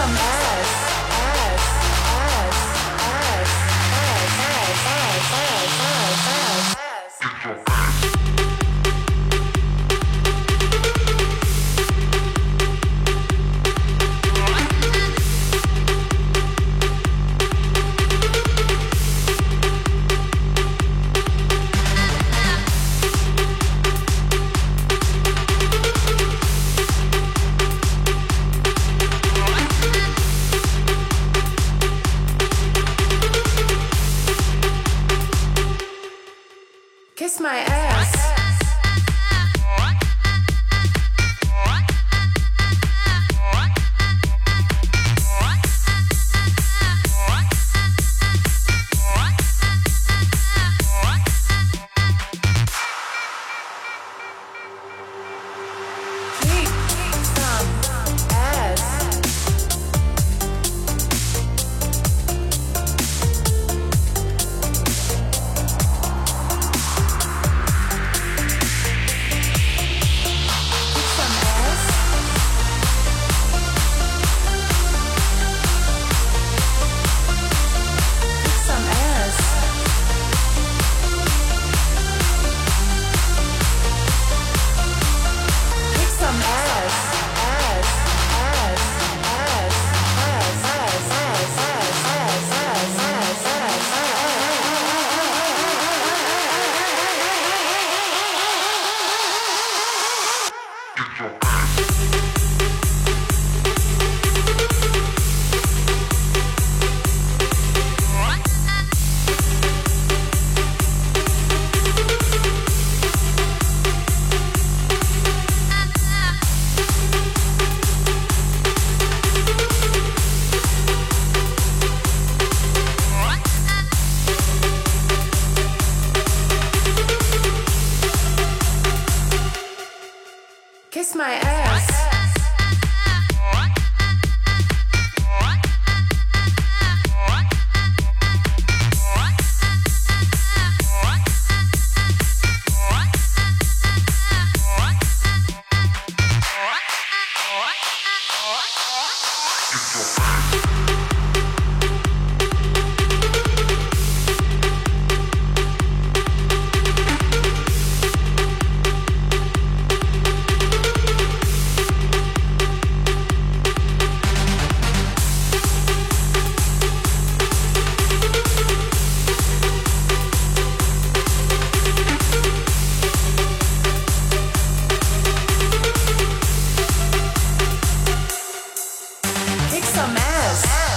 [0.00, 0.89] some ass.
[37.40, 37.89] My ass.
[180.00, 180.89] a mess.